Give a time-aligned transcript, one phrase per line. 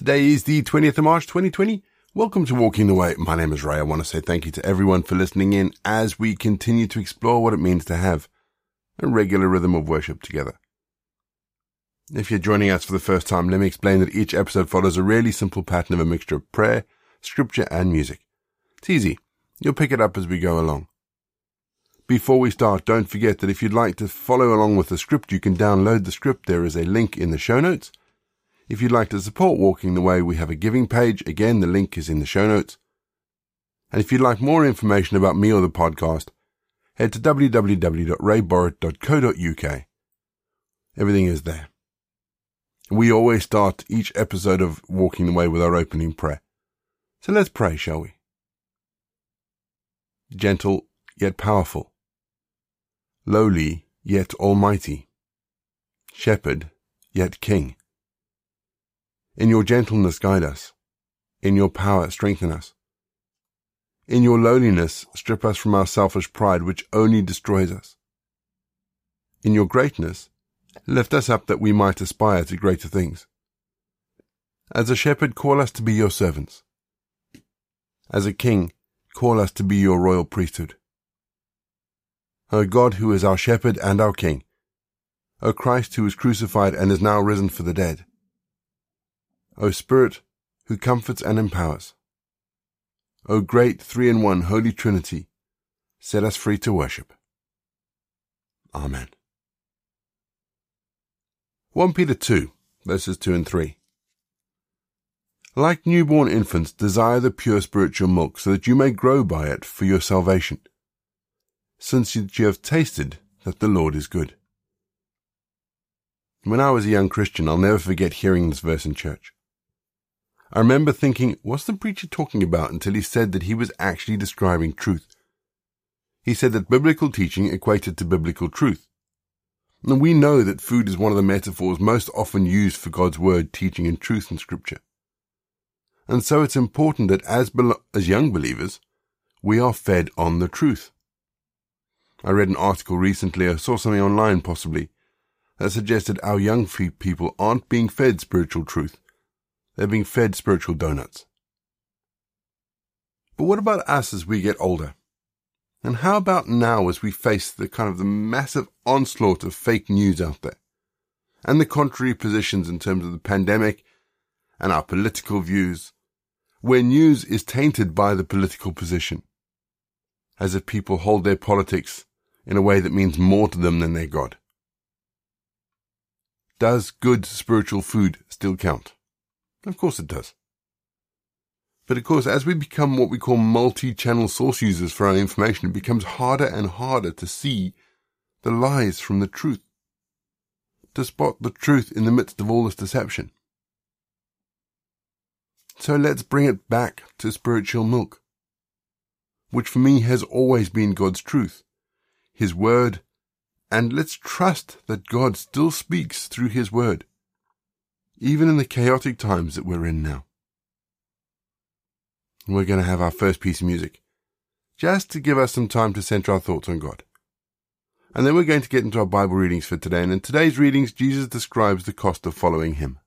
[0.00, 1.82] Today is the 20th of March 2020.
[2.14, 3.14] Welcome to Walking the Way.
[3.18, 3.76] My name is Ray.
[3.76, 7.00] I want to say thank you to everyone for listening in as we continue to
[7.00, 8.26] explore what it means to have
[8.98, 10.58] a regular rhythm of worship together.
[12.14, 14.96] If you're joining us for the first time, let me explain that each episode follows
[14.96, 16.84] a really simple pattern of a mixture of prayer,
[17.20, 18.20] scripture, and music.
[18.78, 19.18] It's easy.
[19.60, 20.88] You'll pick it up as we go along.
[22.06, 25.30] Before we start, don't forget that if you'd like to follow along with the script,
[25.30, 26.46] you can download the script.
[26.46, 27.92] There is a link in the show notes.
[28.70, 31.26] If you'd like to support Walking the Way, we have a giving page.
[31.26, 32.78] Again, the link is in the show notes.
[33.90, 36.28] And if you'd like more information about me or the podcast,
[36.94, 39.84] head to www.rayborrett.co.uk.
[40.96, 41.68] Everything is there.
[42.92, 46.40] We always start each episode of Walking the Way with our opening prayer.
[47.22, 48.14] So let's pray, shall we?
[50.30, 50.86] Gentle
[51.20, 51.90] yet powerful.
[53.26, 55.08] Lowly yet almighty.
[56.12, 56.70] Shepherd
[57.12, 57.74] yet king.
[59.40, 60.74] In your gentleness guide us.
[61.40, 62.74] In your power strengthen us.
[64.06, 67.96] In your lowliness strip us from our selfish pride which only destroys us.
[69.42, 70.28] In your greatness
[70.86, 73.26] lift us up that we might aspire to greater things.
[74.74, 76.62] As a shepherd call us to be your servants.
[78.10, 78.72] As a king
[79.14, 80.74] call us to be your royal priesthood.
[82.52, 84.44] O God who is our shepherd and our king.
[85.40, 88.04] O Christ who was crucified and is now risen for the dead.
[89.62, 90.22] O Spirit,
[90.68, 91.92] who comforts and empowers.
[93.28, 95.28] O great three in one Holy Trinity,
[95.98, 97.12] set us free to worship.
[98.74, 99.08] Amen.
[101.72, 102.50] 1 Peter 2,
[102.86, 103.76] verses 2 and 3.
[105.54, 109.66] Like newborn infants, desire the pure spiritual milk so that you may grow by it
[109.66, 110.60] for your salvation,
[111.78, 114.36] since you have tasted that the Lord is good.
[116.44, 119.34] When I was a young Christian, I'll never forget hearing this verse in church.
[120.52, 124.16] I remember thinking, what's the preacher talking about until he said that he was actually
[124.16, 125.14] describing truth.
[126.24, 128.88] He said that biblical teaching equated to biblical truth.
[129.84, 133.18] And we know that food is one of the metaphors most often used for God's
[133.18, 134.80] word, teaching, and truth in scripture.
[136.08, 137.52] And so it's important that as,
[137.94, 138.80] as young believers,
[139.42, 140.90] we are fed on the truth.
[142.24, 144.88] I read an article recently, I saw something online possibly,
[145.58, 148.98] that suggested our young people aren't being fed spiritual truth
[149.76, 151.26] they're being fed spiritual donuts.
[153.36, 154.94] But what about us as we get older?
[155.82, 159.88] And how about now as we face the kind of the massive onslaught of fake
[159.88, 160.58] news out there?
[161.44, 163.82] And the contrary positions in terms of the pandemic
[164.58, 165.92] and our political views,
[166.60, 169.22] where news is tainted by the political position,
[170.38, 172.04] as if people hold their politics
[172.44, 174.36] in a way that means more to them than their God.
[176.58, 178.92] Does good spiritual food still count?
[179.66, 180.34] Of course it does.
[181.86, 185.70] But of course, as we become what we call multi-channel source users for our information,
[185.70, 187.74] it becomes harder and harder to see
[188.42, 189.60] the lies from the truth,
[190.94, 193.32] to spot the truth in the midst of all this deception.
[195.78, 198.22] So let's bring it back to spiritual milk,
[199.50, 201.64] which for me has always been God's truth,
[202.32, 203.00] His Word,
[203.70, 207.04] and let's trust that God still speaks through His Word
[208.20, 210.26] even in the chaotic times that we're in now.
[212.46, 214.02] We're going to have our first piece of music,
[214.76, 217.02] just to give us some time to center our thoughts on God.
[218.14, 220.02] And then we're going to get into our Bible readings for today.
[220.02, 222.98] And in today's readings, Jesus describes the cost of following him.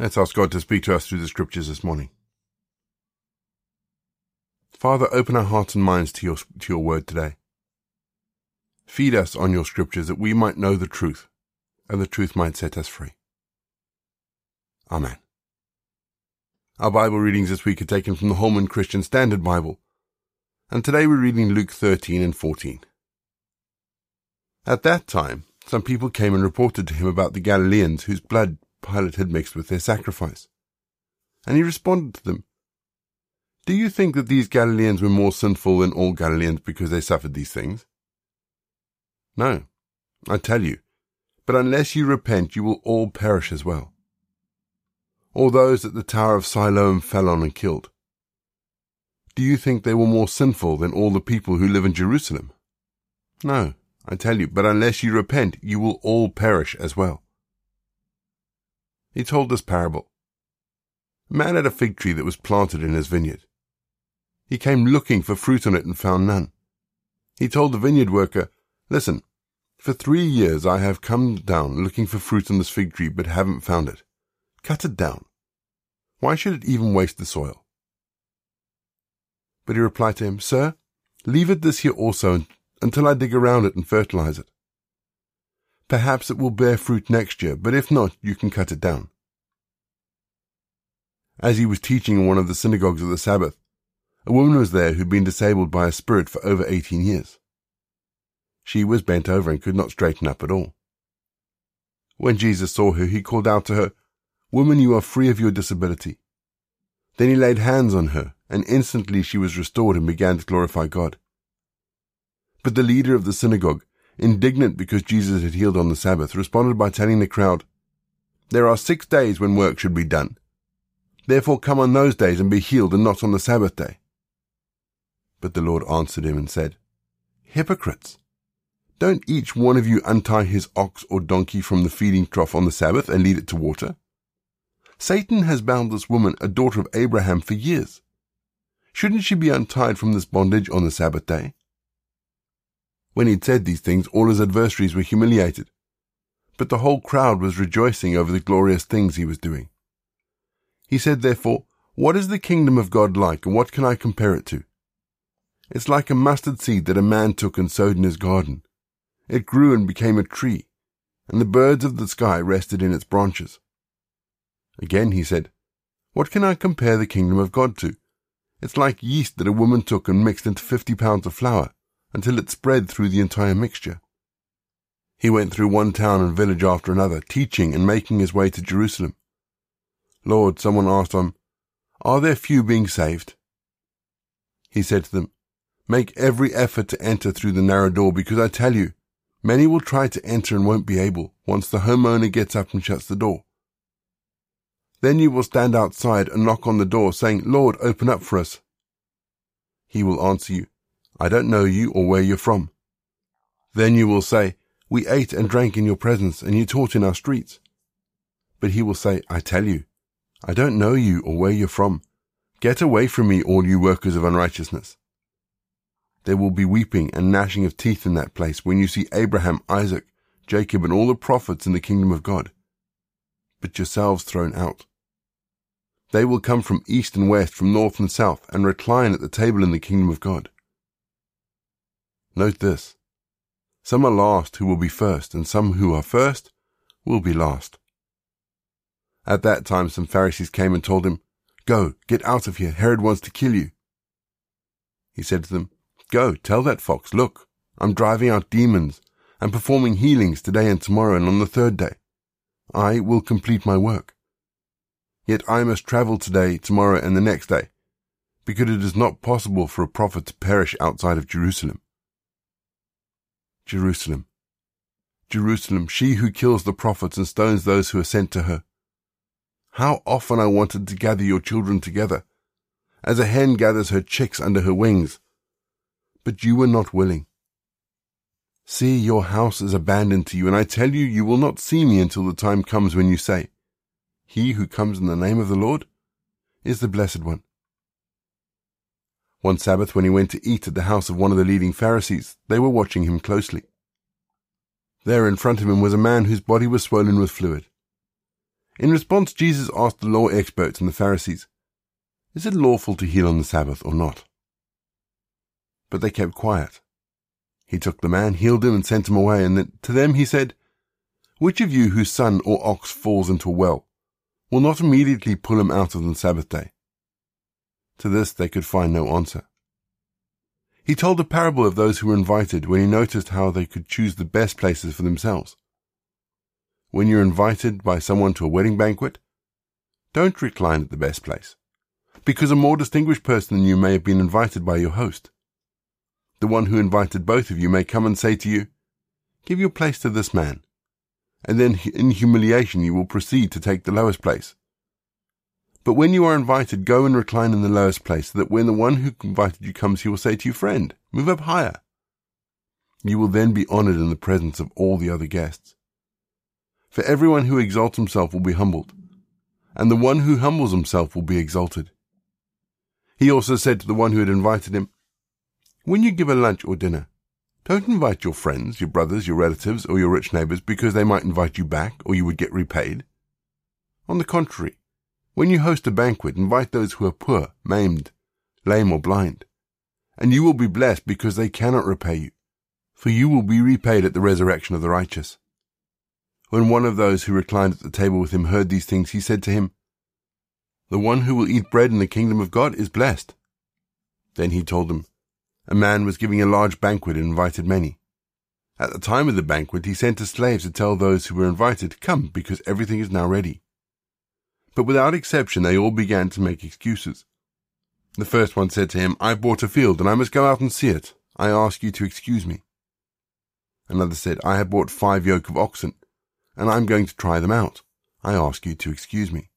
[0.00, 2.08] Let's ask God to speak to us through the scriptures this morning.
[4.72, 7.36] Father, open our hearts and minds to your, to your word today.
[8.86, 11.28] Feed us on your scriptures that we might know the truth
[11.90, 13.12] and the truth might set us free.
[14.90, 15.18] Amen.
[16.78, 19.80] Our Bible readings this week are taken from the Holman Christian Standard Bible,
[20.70, 22.80] and today we're reading Luke 13 and 14.
[24.64, 28.56] At that time, some people came and reported to him about the Galileans whose blood
[28.82, 30.48] Pilate had mixed with their sacrifice.
[31.46, 32.44] And he responded to them,
[33.66, 37.34] Do you think that these Galileans were more sinful than all Galileans because they suffered
[37.34, 37.86] these things?
[39.36, 39.64] No,
[40.28, 40.78] I tell you,
[41.46, 43.92] but unless you repent, you will all perish as well.
[45.32, 47.90] All those that the Tower of Siloam fell on and killed.
[49.34, 52.52] Do you think they were more sinful than all the people who live in Jerusalem?
[53.42, 53.74] No,
[54.06, 57.22] I tell you, but unless you repent, you will all perish as well.
[59.12, 60.10] He told this parable.
[61.30, 63.44] A man had a fig tree that was planted in his vineyard.
[64.46, 66.52] He came looking for fruit on it and found none.
[67.38, 68.50] He told the vineyard worker,
[68.88, 69.22] Listen,
[69.78, 73.26] for three years I have come down looking for fruit on this fig tree, but
[73.26, 74.02] haven't found it.
[74.62, 75.24] Cut it down.
[76.18, 77.64] Why should it even waste the soil?
[79.64, 80.74] But he replied to him, Sir,
[81.24, 82.44] leave it this year also
[82.82, 84.50] until I dig around it and fertilize it.
[85.90, 89.10] Perhaps it will bear fruit next year, but if not, you can cut it down.
[91.40, 93.56] As he was teaching in one of the synagogues of the Sabbath,
[94.24, 97.40] a woman was there who'd been disabled by a spirit for over eighteen years.
[98.62, 100.76] She was bent over and could not straighten up at all.
[102.18, 103.92] When Jesus saw her, he called out to her,
[104.52, 106.18] Woman, you are free of your disability.
[107.16, 110.86] Then he laid hands on her, and instantly she was restored and began to glorify
[110.86, 111.16] God.
[112.62, 113.84] But the leader of the synagogue,
[114.20, 117.64] indignant because Jesus had healed on the Sabbath, responded by telling the crowd,
[118.50, 120.38] There are six days when work should be done.
[121.26, 123.98] Therefore come on those days and be healed and not on the Sabbath day.
[125.40, 126.76] But the Lord answered him and said,
[127.42, 128.18] Hypocrites!
[128.98, 132.66] Don't each one of you untie his ox or donkey from the feeding trough on
[132.66, 133.96] the Sabbath and lead it to water?
[134.98, 138.02] Satan has bound this woman, a daughter of Abraham, for years.
[138.92, 141.54] Shouldn't she be untied from this bondage on the Sabbath day?
[143.12, 145.70] When he'd said these things, all his adversaries were humiliated.
[146.56, 149.68] But the whole crowd was rejoicing over the glorious things he was doing.
[150.86, 151.64] He said, therefore,
[151.94, 154.64] What is the kingdom of God like, and what can I compare it to?
[155.70, 158.62] It's like a mustard seed that a man took and sowed in his garden.
[159.28, 160.66] It grew and became a tree,
[161.28, 163.60] and the birds of the sky rested in its branches.
[164.78, 165.50] Again he said,
[166.12, 167.94] What can I compare the kingdom of God to?
[168.60, 171.72] It's like yeast that a woman took and mixed into fifty pounds of flour
[172.12, 174.00] until it spread through the entire mixture.
[175.18, 178.62] He went through one town and village after another, teaching and making his way to
[178.62, 179.16] Jerusalem.
[180.24, 181.34] Lord, someone asked him,
[182.02, 183.34] Are there few being saved?
[184.70, 185.30] He said to them,
[185.86, 188.92] Make every effort to enter through the narrow door, because I tell you,
[189.42, 192.82] many will try to enter and won't be able once the homeowner gets up and
[192.82, 193.44] shuts the door.
[195.02, 198.38] Then you will stand outside and knock on the door, saying, Lord, open up for
[198.38, 198.60] us.
[199.86, 200.66] He will answer you,
[201.20, 202.70] I don't know you or where you're from.
[203.74, 204.56] Then you will say,
[204.88, 207.60] We ate and drank in your presence, and you taught in our streets.
[208.58, 209.84] But he will say, I tell you,
[210.42, 212.00] I don't know you or where you're from.
[212.60, 214.96] Get away from me, all you workers of unrighteousness.
[216.24, 219.60] There will be weeping and gnashing of teeth in that place when you see Abraham,
[219.68, 220.06] Isaac,
[220.46, 222.50] Jacob, and all the prophets in the kingdom of God,
[223.60, 224.86] but yourselves thrown out.
[226.12, 229.28] They will come from east and west, from north and south, and recline at the
[229.28, 230.50] table in the kingdom of God.
[232.36, 232.96] Note this.
[233.82, 236.52] Some are last who will be first, and some who are first
[237.04, 237.78] will be last.
[239.26, 241.20] At that time some Pharisees came and told him,
[241.66, 243.70] Go, get out of here, Herod wants to kill you.
[245.12, 245.70] He said to them,
[246.10, 249.00] Go, tell that fox, look, I'm driving out demons
[249.40, 251.94] and performing healings today and tomorrow and on the third day.
[252.74, 254.14] I will complete my work.
[255.26, 257.70] Yet I must travel today, tomorrow, and the next day,
[258.44, 261.80] because it is not possible for a prophet to perish outside of Jerusalem.
[263.70, 264.26] Jerusalem.
[265.28, 268.64] Jerusalem, she who kills the prophets and stones those who are sent to her.
[269.74, 272.24] How often I wanted to gather your children together,
[273.04, 275.20] as a hen gathers her chicks under her wings.
[276.24, 277.26] But you were not willing.
[278.64, 281.84] See, your house is abandoned to you, and I tell you, you will not see
[281.84, 283.50] me until the time comes when you say,
[284.26, 285.84] He who comes in the name of the Lord
[286.64, 287.44] is the blessed one.
[289.40, 291.72] One Sabbath, when he went to eat at the house of one of the leading
[291.72, 293.62] Pharisees, they were watching him closely.
[295.04, 297.64] There in front of him was a man whose body was swollen with fluid.
[298.78, 301.46] In response, Jesus asked the law experts and the Pharisees,
[302.34, 304.24] Is it lawful to heal on the Sabbath or not?
[305.88, 306.80] But they kept quiet.
[307.66, 310.54] He took the man, healed him, and sent him away, and to them he said,
[311.38, 313.86] Which of you whose son or ox falls into a well
[314.50, 316.72] will not immediately pull him out on the Sabbath day?
[318.00, 319.46] To this they could find no answer.
[320.82, 323.88] He told a parable of those who were invited when he noticed how they could
[323.88, 325.56] choose the best places for themselves.
[326.90, 329.18] When you're invited by someone to a wedding banquet,
[330.14, 331.56] don't recline at the best place,
[332.24, 335.30] because a more distinguished person than you may have been invited by your host.
[336.40, 338.68] The one who invited both of you may come and say to you,
[339.44, 340.64] Give your place to this man,
[341.44, 344.56] and then in humiliation you will proceed to take the lowest place.
[345.82, 348.66] But when you are invited, go and recline in the lowest place, so that when
[348.66, 351.80] the one who invited you comes, he will say to you, Friend, move up higher.
[353.02, 355.74] You will then be honored in the presence of all the other guests.
[356.90, 358.92] For everyone who exalts himself will be humbled,
[359.74, 361.90] and the one who humbles himself will be exalted.
[363.16, 364.90] He also said to the one who had invited him,
[365.84, 367.08] When you give a lunch or dinner,
[367.64, 371.22] don't invite your friends, your brothers, your relatives, or your rich neighbors because they might
[371.22, 373.04] invite you back or you would get repaid.
[374.08, 374.76] On the contrary,
[375.34, 378.10] when you host a banquet, invite those who are poor, maimed,
[378.64, 379.44] lame, or blind,
[380.18, 382.30] and you will be blessed because they cannot repay you,
[382.94, 385.38] for you will be repaid at the resurrection of the righteous.
[386.50, 389.20] When one of those who reclined at the table with him heard these things, he
[389.20, 389.70] said to him,
[390.88, 393.34] The one who will eat bread in the kingdom of God is blessed.
[394.34, 395.06] Then he told them,
[395.68, 397.98] A man was giving a large banquet and invited many.
[398.80, 401.46] At the time of the banquet, he sent his slaves to tell those who were
[401.46, 403.62] invited, Come, because everything is now ready.
[404.80, 407.26] But without exception, they all began to make excuses.
[408.16, 410.62] The first one said to him, I bought a field, and I must go out
[410.62, 411.12] and see it.
[411.36, 412.62] I ask you to excuse me.
[413.90, 415.96] Another said, I have bought five yoke of oxen
[416.56, 417.82] and I'm going to try them out.
[418.24, 419.50] I ask you to excuse me.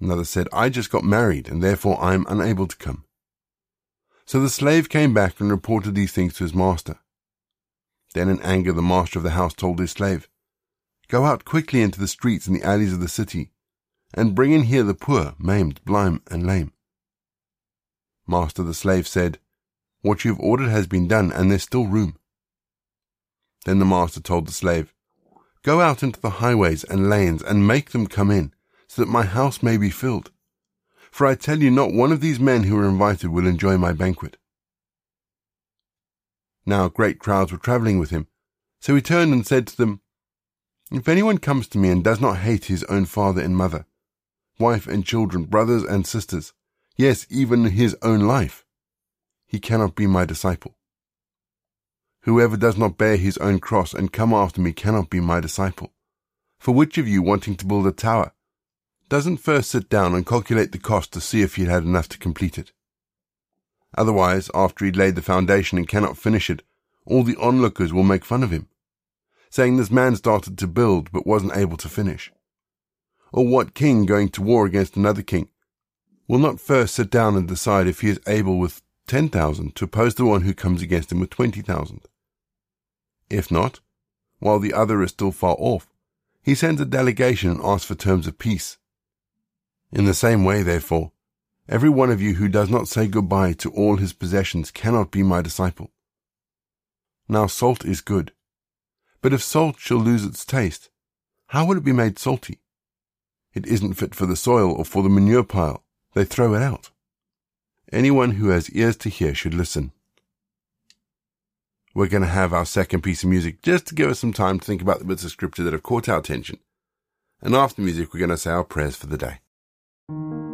[0.00, 3.04] Another said, I just got married and therefore I am unable to come.
[4.24, 6.98] So the slave came back and reported these things to his master.
[8.14, 10.28] Then in anger the master of the house told his slave,
[11.06, 13.52] Go out quickly into the streets and the alleys of the city,
[14.16, 16.72] and bring in here the poor, maimed, blind, and lame.
[18.26, 19.38] Master the slave said,
[20.00, 22.16] What you have ordered has been done, and there's still room.
[23.66, 24.92] Then the master told the slave,
[25.62, 28.54] Go out into the highways and lanes and make them come in,
[28.88, 30.30] so that my house may be filled.
[31.10, 33.92] For I tell you, not one of these men who are invited will enjoy my
[33.92, 34.36] banquet.
[36.64, 38.28] Now great crowds were travelling with him,
[38.80, 40.00] so he turned and said to them,
[40.90, 43.86] If anyone comes to me and does not hate his own father and mother,
[44.58, 46.52] wife and children, brothers and sisters,
[46.96, 48.64] yes, even his own life,
[49.46, 50.76] he cannot be my disciple.
[52.22, 55.92] Whoever does not bear his own cross and come after me cannot be my disciple.
[56.58, 58.32] For which of you wanting to build a tower
[59.08, 62.18] doesn't first sit down and calculate the cost to see if he had enough to
[62.18, 62.72] complete it?
[63.96, 66.62] Otherwise, after he'd laid the foundation and cannot finish it,
[67.04, 68.68] all the onlookers will make fun of him,
[69.48, 72.32] saying this man started to build but wasn't able to finish.
[73.36, 75.48] Or what king going to war against another king
[76.26, 79.84] will not first sit down and decide if he is able with ten thousand to
[79.84, 82.08] oppose the one who comes against him with twenty thousand?
[83.28, 83.80] If not,
[84.38, 85.86] while the other is still far off,
[86.42, 88.78] he sends a delegation and asks for terms of peace.
[89.92, 91.12] In the same way, therefore,
[91.68, 95.22] every one of you who does not say goodbye to all his possessions cannot be
[95.22, 95.90] my disciple.
[97.28, 98.32] Now salt is good,
[99.20, 100.88] but if salt shall lose its taste,
[101.48, 102.60] how will it be made salty?
[103.56, 105.82] It isn't fit for the soil or for the manure pile.
[106.14, 106.90] They throw it out.
[107.92, 109.90] Anyone who has ears to hear should listen
[111.96, 114.60] we're going to have our second piece of music just to give us some time
[114.60, 116.58] to think about the bits of scripture that have caught our attention.
[117.40, 120.45] And after music, we're going to say our prayers for the day.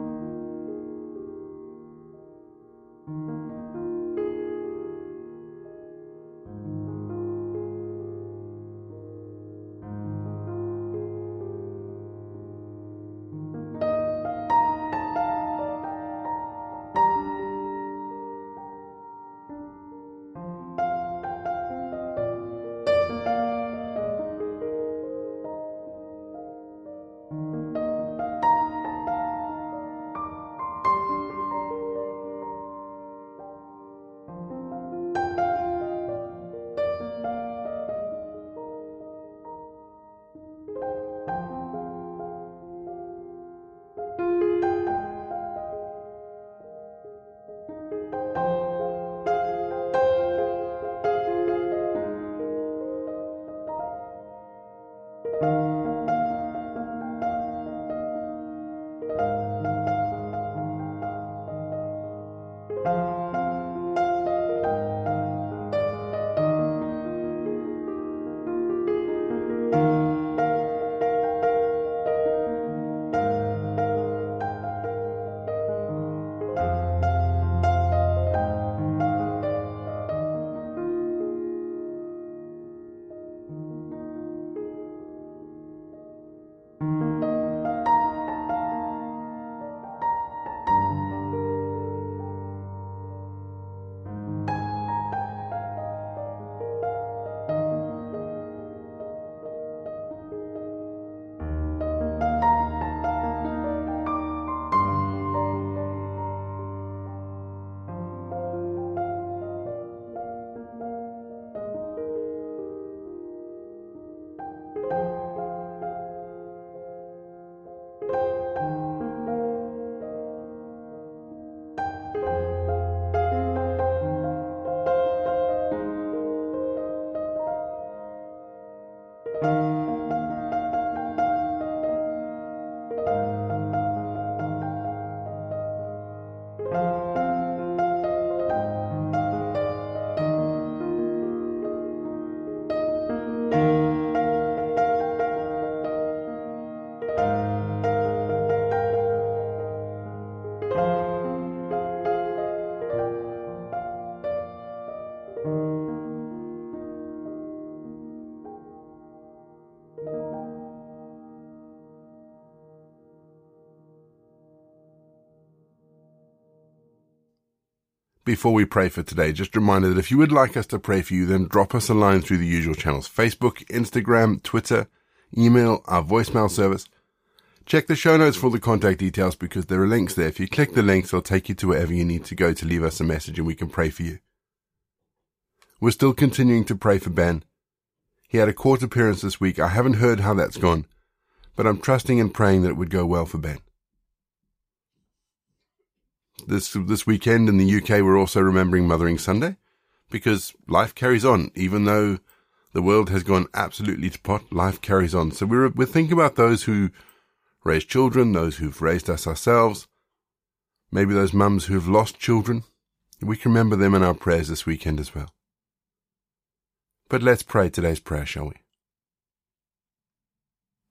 [168.24, 170.78] Before we pray for today, just a reminder that if you would like us to
[170.78, 174.87] pray for you, then drop us a line through the usual channels Facebook, Instagram, Twitter,
[175.37, 176.87] email, our voicemail service.
[177.66, 180.28] Check the show notes for the contact details because there are links there.
[180.28, 182.66] If you click the links, they'll take you to wherever you need to go to
[182.66, 184.20] leave us a message and we can pray for you.
[185.80, 187.42] We're still continuing to pray for Ben.
[188.28, 189.58] He had a court appearance this week.
[189.58, 190.87] I haven't heard how that's gone,
[191.56, 193.58] but I'm trusting and praying that it would go well for Ben
[196.47, 199.57] this this weekend in the UK, we're also remembering Mothering Sunday
[200.11, 202.18] because life carries on, even though
[202.73, 204.53] the world has gone absolutely to pot.
[204.53, 205.31] Life carries on.
[205.33, 206.90] So we're we're thinking about those who
[207.64, 209.87] raise children, those who've raised us ourselves,
[210.90, 212.64] maybe those mums who've lost children.
[213.21, 215.33] We can remember them in our prayers this weekend as well.
[217.09, 218.55] But let's pray today's prayer, shall we?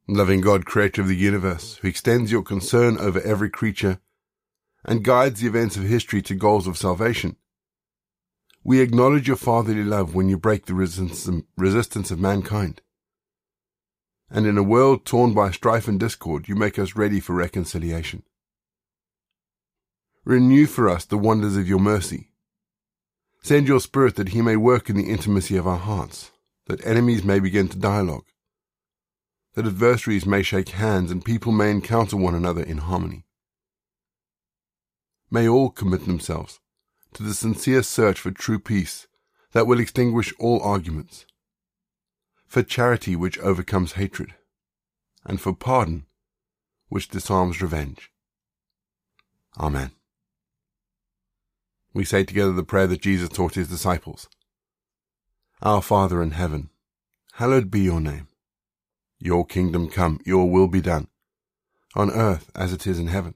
[0.07, 3.99] Loving God, creator of the universe, who extends your concern over every creature
[4.83, 7.35] and guides the events of history to goals of salvation.
[8.63, 12.81] We acknowledge your fatherly love when you break the resistance of mankind.
[14.29, 18.23] And in a world torn by strife and discord, you make us ready for reconciliation.
[20.23, 22.29] Renew for us the wonders of your mercy.
[23.41, 26.31] Send your Spirit that he may work in the intimacy of our hearts,
[26.67, 28.25] that enemies may begin to dialogue,
[29.55, 33.25] that adversaries may shake hands and people may encounter one another in harmony
[35.31, 36.59] may all commit themselves
[37.13, 39.07] to the sincere search for true peace
[39.53, 41.25] that will extinguish all arguments,
[42.45, 44.35] for charity which overcomes hatred,
[45.25, 46.05] and for pardon
[46.89, 48.11] which disarms revenge.
[49.57, 49.91] Amen.
[51.93, 54.27] We say together the prayer that Jesus taught his disciples.
[55.61, 56.69] Our Father in heaven,
[57.33, 58.27] hallowed be your name.
[59.19, 61.07] Your kingdom come, your will be done,
[61.95, 63.35] on earth as it is in heaven.